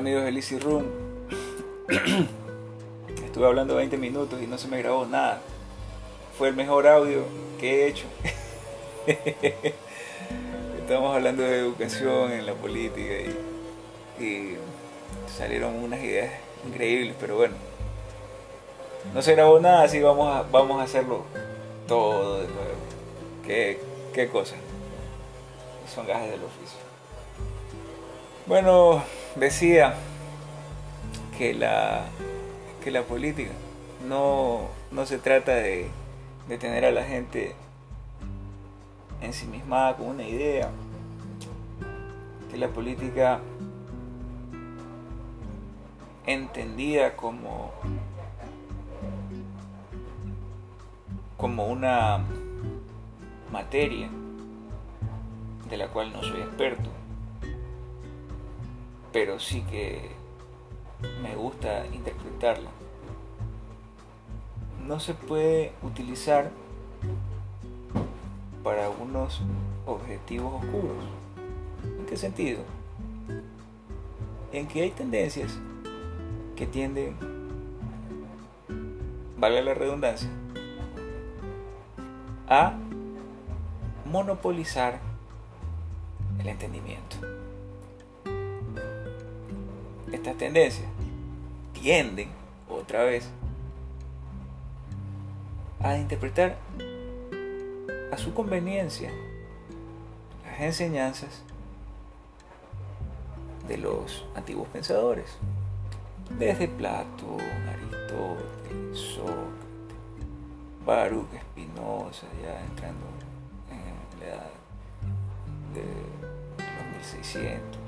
[0.00, 0.86] amigos de Lizzy Room.
[3.22, 5.42] Estuve hablando 20 minutos y no se me grabó nada.
[6.38, 7.24] Fue el mejor audio
[7.58, 8.06] que he hecho.
[10.80, 13.12] Estamos hablando de educación en la política
[14.18, 14.56] y,
[15.36, 16.32] salieron unas ideas
[16.66, 17.56] increíbles, pero bueno.
[19.12, 21.24] No se grabó nada, así vamos a, vamos a hacerlo
[21.86, 22.70] todo de nuevo.
[23.46, 23.78] Qué,
[24.14, 24.54] qué cosa.
[25.94, 26.78] Son gajes del oficio.
[28.46, 29.02] Bueno,
[29.36, 29.94] decía
[31.36, 32.04] que la,
[32.82, 33.52] que la política
[34.06, 34.68] no,
[35.04, 35.88] se trata de,
[36.48, 37.54] de tener a la gente
[39.20, 40.70] ensimismada con una idea,
[42.50, 43.40] que la política
[46.26, 47.72] entendida como
[51.36, 52.22] como una
[53.50, 54.10] materia
[55.70, 56.90] de la cual no soy experto
[59.12, 60.10] pero sí que
[61.22, 62.70] me gusta interpretarla.
[64.86, 66.50] No se puede utilizar
[68.62, 69.40] para unos
[69.86, 71.04] objetivos oscuros.
[71.98, 72.60] ¿En qué sentido?
[74.52, 75.58] En que hay tendencias
[76.56, 77.16] que tienden,
[79.38, 80.28] vale la redundancia,
[82.48, 82.74] a
[84.04, 85.00] monopolizar
[86.40, 87.39] el entendimiento
[90.20, 90.86] estas tendencias
[91.72, 92.28] tienden,
[92.68, 93.26] otra vez,
[95.80, 96.58] a interpretar
[98.12, 99.10] a su conveniencia
[100.44, 101.42] las enseñanzas
[103.66, 105.38] de los antiguos pensadores,
[106.38, 109.96] desde Platón, Aristóteles, Sócrates,
[110.84, 113.06] Baruch Spinoza, ya entrando
[113.70, 114.50] en la edad
[115.72, 115.82] de
[116.62, 117.79] los 1600,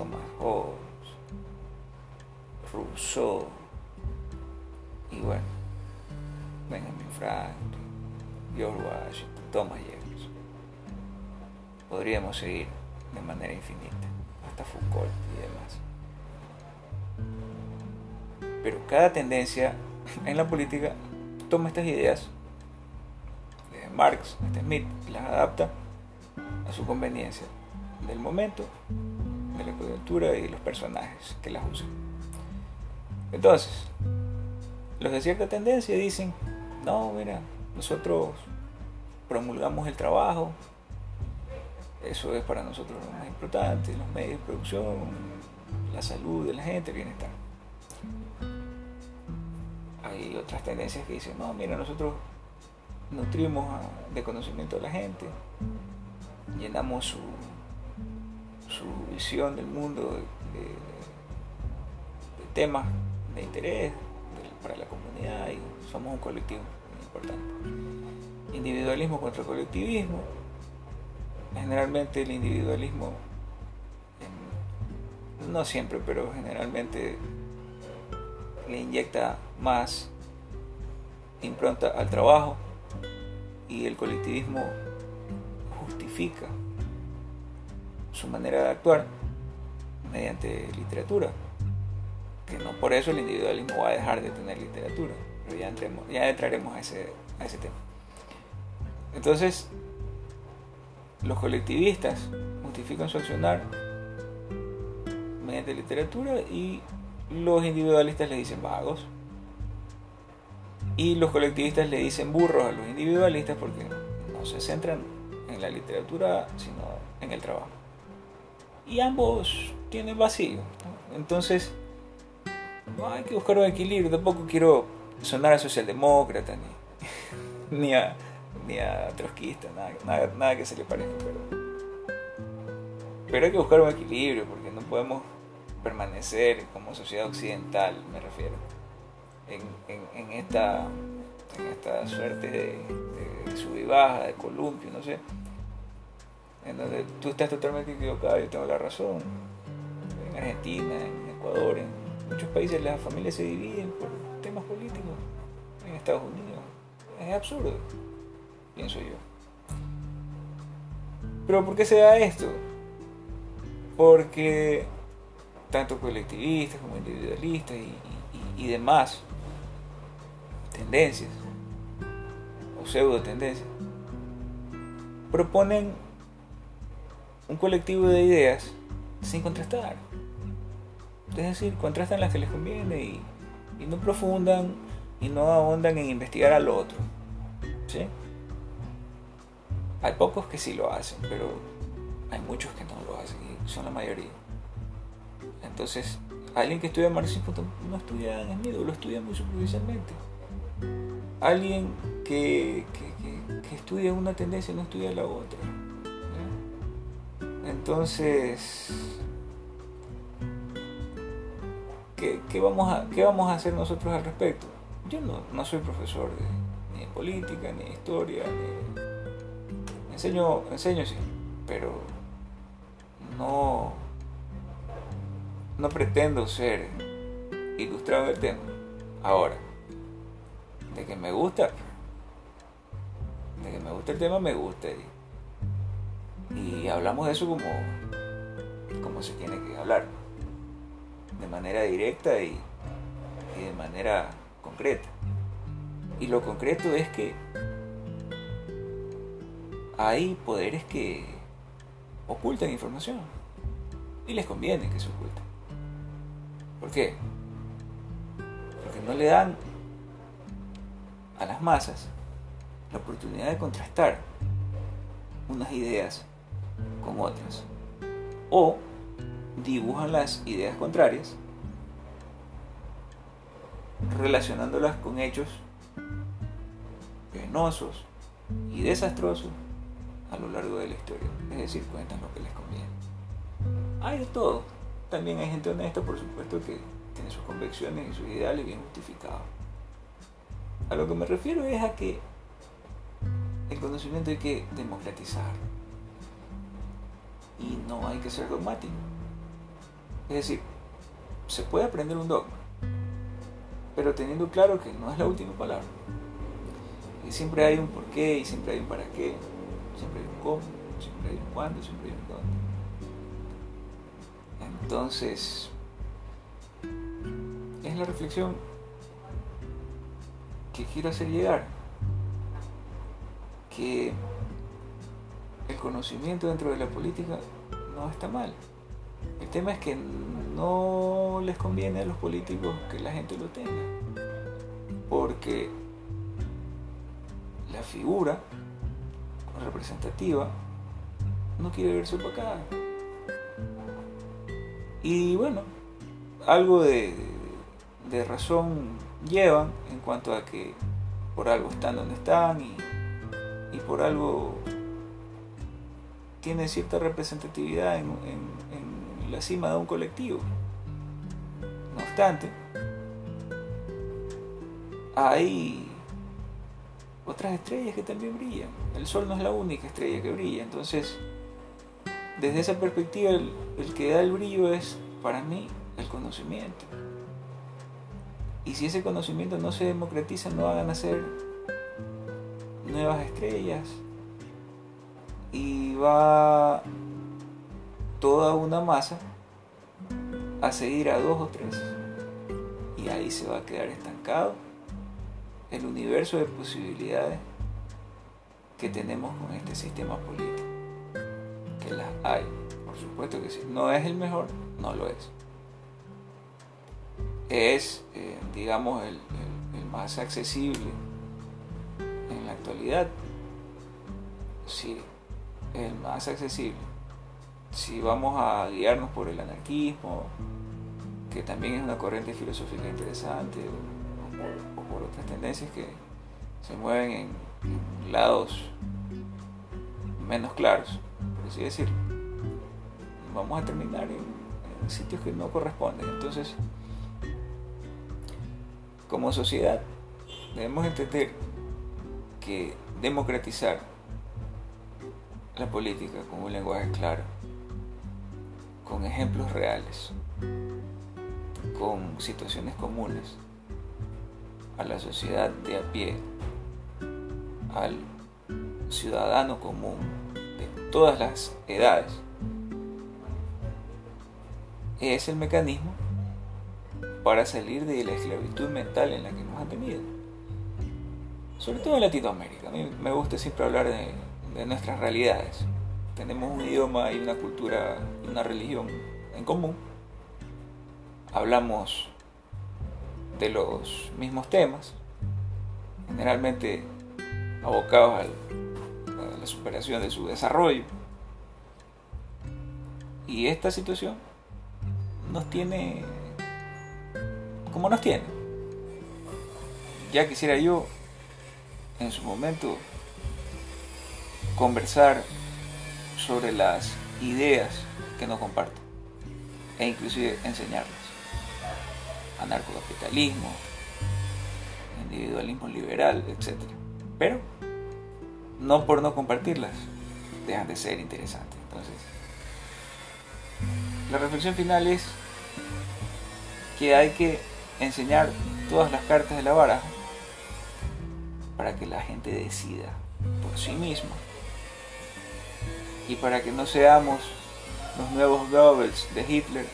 [0.00, 1.12] Thomas Hobbes,
[2.72, 3.48] Rousseau
[5.10, 5.42] y bueno,
[6.70, 7.84] Benjamin Franklin,
[8.56, 10.32] George Washington, Thomas Jefferson.
[11.90, 12.66] Podríamos seguir
[13.12, 13.94] de manera infinita,
[14.48, 15.78] hasta Foucault y demás.
[18.62, 19.74] Pero cada tendencia
[20.24, 20.94] en la política
[21.50, 22.30] toma estas ideas
[23.70, 25.68] de Marx, de Smith, las adapta
[26.66, 27.46] a su conveniencia
[28.06, 28.64] del momento
[29.64, 31.88] de la coyuntura y los personajes que las usan.
[33.32, 33.70] Entonces,
[34.98, 36.34] los de cierta tendencia dicen,
[36.84, 37.40] no, mira,
[37.76, 38.30] nosotros
[39.28, 40.50] promulgamos el trabajo,
[42.04, 44.96] eso es para nosotros lo más importante, los medios de producción,
[45.94, 47.28] la salud de la gente, el bienestar.
[50.02, 52.14] Hay otras tendencias que dicen, no, mira, nosotros
[53.10, 53.66] nutrimos
[54.14, 55.26] de conocimiento a la gente,
[56.58, 57.18] llenamos su
[58.80, 60.18] su visión del mundo,
[60.52, 60.90] de,
[62.54, 62.86] temas
[63.34, 63.92] de interés
[64.62, 66.60] para la comunidad y somos un colectivo
[66.94, 68.56] muy importante.
[68.56, 70.20] Individualismo contra colectivismo.
[71.54, 73.12] Generalmente el individualismo,
[75.48, 77.18] no siempre, pero generalmente
[78.68, 80.08] le inyecta más
[81.42, 82.56] impronta al trabajo
[83.68, 84.64] y el colectivismo
[85.80, 86.46] justifica
[88.12, 89.06] su manera de actuar
[90.12, 91.30] mediante literatura.
[92.46, 95.12] Que no por eso el individualismo va a dejar de tener literatura.
[95.46, 97.74] Pero ya, entremos, ya entraremos a ese, a ese tema.
[99.14, 99.68] Entonces,
[101.22, 102.28] los colectivistas
[102.62, 103.62] justifican su accionar
[105.44, 106.80] mediante literatura y
[107.30, 109.06] los individualistas le dicen vagos.
[110.96, 113.84] Y los colectivistas le dicen burros a los individualistas porque
[114.32, 115.02] no se centran
[115.48, 116.82] en la literatura, sino
[117.20, 117.79] en el trabajo
[118.90, 120.58] y ambos tienen vacío.
[121.14, 121.72] Entonces,
[123.04, 124.10] hay que buscar un equilibrio.
[124.10, 124.84] Tampoco quiero
[125.22, 128.16] sonar a socialdemócrata ni, ni, a,
[128.66, 129.68] ni a trotskista,
[130.04, 131.12] nada, nada, que se le parezca.
[131.18, 131.60] Pero,
[133.30, 135.22] pero hay que buscar un equilibrio porque no podemos
[135.84, 138.54] permanecer como sociedad occidental, me refiero,
[139.48, 139.62] en,
[140.16, 140.86] en, esta,
[141.58, 145.18] en esta suerte de sub y baja, de columpio, no sé
[146.64, 149.18] en donde tú estás totalmente equivocado, yo tengo la razón.
[150.30, 151.86] En Argentina, en Ecuador, en
[152.28, 154.08] muchos países las familias se dividen por
[154.42, 155.12] temas políticos.
[155.86, 156.60] En Estados Unidos.
[157.20, 157.72] Es absurdo,
[158.74, 159.16] pienso yo.
[161.46, 162.46] Pero ¿por qué se da esto?
[163.96, 164.84] Porque
[165.70, 167.94] tanto colectivistas como individualistas y,
[168.56, 169.20] y demás
[170.72, 171.30] tendencias
[172.82, 173.66] o pseudo tendencias
[175.30, 175.92] proponen
[177.50, 178.70] un colectivo de ideas
[179.22, 179.96] sin contrastar.
[181.30, 183.20] Es decir, contrastan las que les conviene y,
[183.86, 184.74] no profundan
[185.20, 186.96] y no ahondan en investigar al otro.
[187.86, 188.06] ¿Sí?
[190.02, 191.50] Hay pocos que sí lo hacen, pero
[192.30, 194.30] hay muchos que no lo hacen y son la mayoría.
[195.62, 196.18] Entonces,
[196.54, 197.52] alguien que estudia marxismo
[197.90, 200.12] no estudia en Smith lo estudia muy superficialmente.
[201.40, 201.88] Alguien
[202.24, 202.84] que,
[203.68, 205.58] que, estudia una tendencia no estudia la otra.
[207.90, 208.88] Entonces,
[212.14, 214.68] ¿qué, ¿qué, vamos a, ¿qué vamos a hacer nosotros al respecto?
[215.08, 216.44] Yo no, no soy profesor de,
[216.94, 221.16] ni de política, ni de historia, ni enseño, enseño sí,
[221.66, 222.00] pero
[223.36, 223.94] no,
[225.76, 226.90] no pretendo ser
[227.76, 228.62] ilustrado del tema.
[229.24, 229.56] Ahora,
[230.94, 231.70] de que me gusta,
[233.64, 234.88] de que me gusta el tema, me gusta.
[234.88, 235.19] Y,
[236.90, 237.64] hablamos de eso como,
[239.02, 240.04] como se tiene que hablar,
[241.40, 242.58] de manera directa y,
[243.58, 244.30] y de manera
[244.62, 245.08] concreta.
[246.18, 247.34] Y lo concreto es que
[249.96, 251.24] hay poderes que
[252.26, 253.20] ocultan información
[254.26, 255.42] y les conviene que se oculten.
[256.80, 257.14] ¿Por qué?
[258.84, 259.56] Porque no le dan
[261.38, 262.08] a las masas
[262.92, 264.18] la oportunidad de contrastar
[265.48, 266.26] unas ideas
[267.18, 267.64] otras.
[268.50, 268.76] O
[269.64, 271.36] dibujan las ideas contrarias
[274.18, 275.48] relacionándolas con hechos
[277.32, 278.04] penosos
[278.72, 279.50] y desastrosos
[280.30, 281.28] a lo largo de la historia.
[281.50, 282.86] Es decir, cuentan lo que les conviene.
[284.00, 284.62] Hay de todo.
[285.10, 286.78] También hay gente honesta, por supuesto, que
[287.14, 289.42] tiene sus convicciones y sus ideales bien justificados.
[290.88, 292.18] A lo que me refiero es a que
[293.70, 295.52] el conocimiento hay que democratizar.
[297.60, 298.92] Y no hay que ser dogmático.
[300.28, 300.60] Es decir,
[301.46, 302.54] se puede aprender un dogma,
[303.96, 305.84] pero teniendo claro que no es la última palabra.
[307.26, 309.34] Y siempre hay un porqué y siempre hay un para qué,
[309.98, 310.62] siempre hay un cómo,
[311.00, 312.60] siempre hay un cuándo, siempre hay un dónde.
[314.82, 315.70] Entonces,
[317.82, 318.54] es la reflexión
[320.72, 321.66] que quiero hacer llegar,
[323.74, 324.12] que
[325.70, 327.38] el conocimiento dentro de la política
[327.94, 328.52] no está mal.
[329.40, 333.70] El tema es que no les conviene a los políticos que la gente lo tenga.
[335.08, 335.70] Porque
[337.72, 338.38] la figura
[339.64, 340.48] representativa
[341.58, 342.60] no quiere verse opacada.
[345.02, 345.62] Y bueno,
[346.46, 347.14] algo de,
[348.28, 350.74] razón llevan en cuanto a que
[351.34, 354.59] por algo están donde están y por algo
[356.40, 358.10] tienen cierta representatividad en,
[359.30, 360.40] la cima de un colectivo.
[361.94, 362.50] No obstante,
[365.14, 365.86] hay
[367.24, 368.70] otras estrellas que también brillan.
[368.96, 370.64] El Sol no es la única estrella que brilla.
[370.64, 371.16] Entonces,
[372.40, 373.52] desde esa perspectiva, el,
[373.94, 376.86] que da el brillo es, para mí, el conocimiento.
[378.64, 381.22] Y si ese conocimiento no se democratiza, no van a nacer
[382.86, 383.88] nuevas estrellas.
[385.52, 386.82] Y va
[388.20, 389.18] toda una masa
[390.60, 391.82] a seguir a dos o tres.
[392.96, 394.54] Y ahí se va a quedar estancado
[395.70, 397.38] el universo de posibilidades
[398.78, 400.68] que tenemos con este sistema político.
[401.80, 402.44] Que las hay,
[402.86, 403.62] por supuesto que sí.
[403.68, 404.46] No es el mejor,
[404.78, 405.30] no lo es.
[407.48, 409.18] Es, eh, digamos, el,
[409.78, 410.90] el más accesible
[411.98, 413.08] en la actualidad.
[414.66, 415.00] Sí,
[415.84, 416.78] el más accesible.
[417.72, 420.24] Si vamos a guiarnos por el anarquismo,
[421.30, 423.60] que también es una corriente filosófica interesante,
[424.76, 425.86] o, por otras tendencias que
[426.62, 427.50] se mueven en,
[428.10, 428.70] lados
[430.26, 430.98] menos claros,
[431.36, 431.94] por así decirlo.
[433.34, 434.40] Vamos a terminar en,
[434.90, 436.08] sitios que no corresponden.
[436.08, 436.56] Entonces,
[439.08, 439.80] como sociedad,
[440.54, 441.30] debemos entender
[442.40, 443.89] que democratizar
[445.60, 447.22] la política con un lenguaje claro,
[448.82, 450.10] con ejemplos reales,
[451.78, 453.36] con situaciones comunes,
[454.78, 456.16] a la sociedad de a pie,
[457.74, 457.94] al
[458.88, 459.98] ciudadano común
[460.32, 462.10] de todas las edades,
[464.98, 465.92] es el mecanismo
[467.22, 470.00] para salir de la esclavitud mental en la que nos han tenido.
[471.58, 472.68] Sobre todo en Latinoamérica.
[472.68, 474.08] A mí me gusta siempre hablar de,
[474.54, 475.64] de nuestras realidades.
[476.14, 478.88] Tenemos un idioma y una cultura y una religión
[479.34, 479.76] en común.
[481.32, 482.08] hablamos
[483.38, 484.94] de los mismos temas,
[486.08, 486.82] generalmente
[487.62, 490.84] abocados a la superación de su desarrollo.
[493.26, 494.16] Y esta situación
[495.32, 496.04] nos tiene
[497.72, 498.24] como nos tiene.
[500.12, 500.86] Ya quisiera yo
[502.00, 502.76] en su momento
[504.60, 505.24] conversar
[506.18, 507.70] sobre las ideas
[508.18, 508.78] que no comparto
[509.78, 511.00] e inclusive enseñarlas.
[512.38, 513.50] Anarcocapitalismo,
[515.04, 516.58] individualismo liberal, etc.
[517.18, 517.40] Pero
[518.60, 519.72] no por no compartirlas,
[520.46, 521.58] dejan de ser interesantes.
[521.62, 521.94] Entonces,
[524.12, 525.06] la reflexión final es
[526.78, 527.40] que hay que
[527.80, 528.28] enseñar
[528.68, 529.88] todas las cartas de la baraja
[531.56, 532.90] para que la gente decida
[533.42, 534.10] por sí misma
[536.08, 537.20] y para que no seamos
[537.98, 539.66] los nuevos Goebbels de Hitler.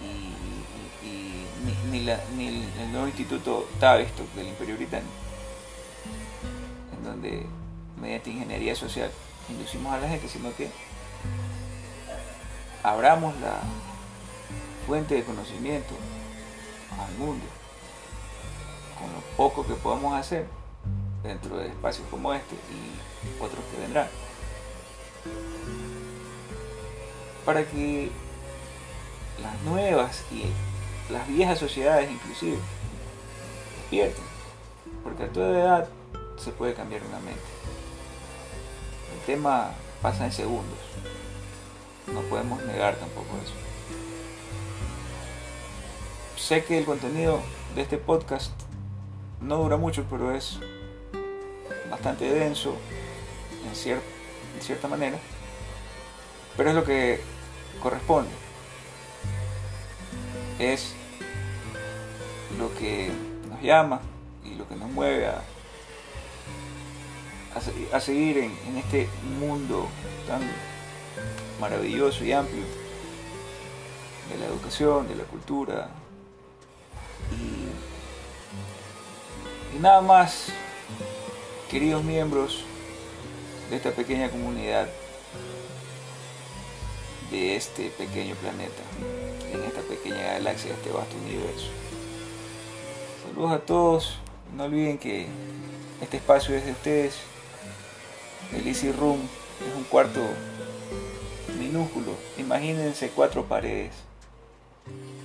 [0.00, 0.32] Y,
[1.90, 5.12] ni, el nuevo instituto Tavistock del Imperio Británico,
[6.96, 7.46] en donde
[8.00, 9.10] mediante ingeniería social
[9.48, 10.70] inducimos a la gente, sino que
[12.82, 13.60] abramos la
[14.86, 15.94] fuente de conocimiento
[16.98, 17.44] al mundo
[18.98, 20.46] con lo poco que podamos hacer
[21.22, 24.08] dentro de espacios como este y otros que vendrán
[27.44, 28.10] para que
[29.42, 30.44] las nuevas y
[31.12, 32.58] las viejas sociedades inclusive
[33.76, 34.24] despierten,
[35.02, 35.88] porque a toda edad
[36.36, 37.40] se puede cambiar una mente.
[39.14, 40.78] El tema pasa en segundos,
[42.12, 43.54] no podemos negar tampoco eso.
[46.36, 47.40] Sé que el contenido
[47.74, 48.52] de este podcast
[49.40, 50.58] no dura mucho, pero es
[51.90, 52.76] bastante denso
[53.64, 54.00] en,
[54.56, 55.18] en cierta manera,
[56.56, 57.20] pero es lo que
[57.82, 58.30] corresponde.
[60.58, 60.94] Es
[62.58, 63.10] lo que
[63.48, 64.00] nos llama
[64.44, 65.42] y lo que nos mueve a,
[67.92, 69.08] a, seguir en, este
[69.38, 69.88] mundo
[70.26, 70.42] tan
[71.60, 72.62] maravilloso y amplio
[74.30, 75.90] de la educación, de la cultura.
[77.32, 77.68] Y,
[79.80, 80.48] nada más,
[81.70, 82.64] queridos miembros
[83.70, 84.88] de esta pequeña comunidad
[87.32, 88.82] de este pequeño planeta,
[89.50, 91.68] en esta pequeña galaxia, de este vasto universo.
[93.26, 94.18] Saludos a todos,
[94.54, 95.26] no olviden que
[96.02, 97.14] este espacio es de ustedes,
[98.54, 99.20] el Easy Room
[99.66, 100.20] es un cuarto
[101.58, 103.92] minúsculo, imagínense cuatro paredes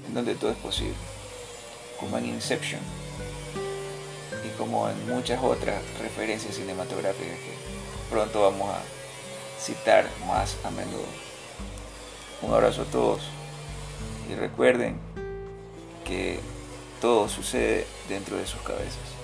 [0.08, 0.96] en donde todo es posible,
[2.00, 2.80] como en Inception
[4.46, 8.82] y como en muchas otras referencias cinematográficas que pronto vamos a
[9.60, 11.06] citar más a menudo.
[12.42, 13.22] Un abrazo a todos
[14.30, 15.00] y recuerden
[16.06, 16.40] que
[17.02, 19.17] todo sucede dentro de sus cabezas.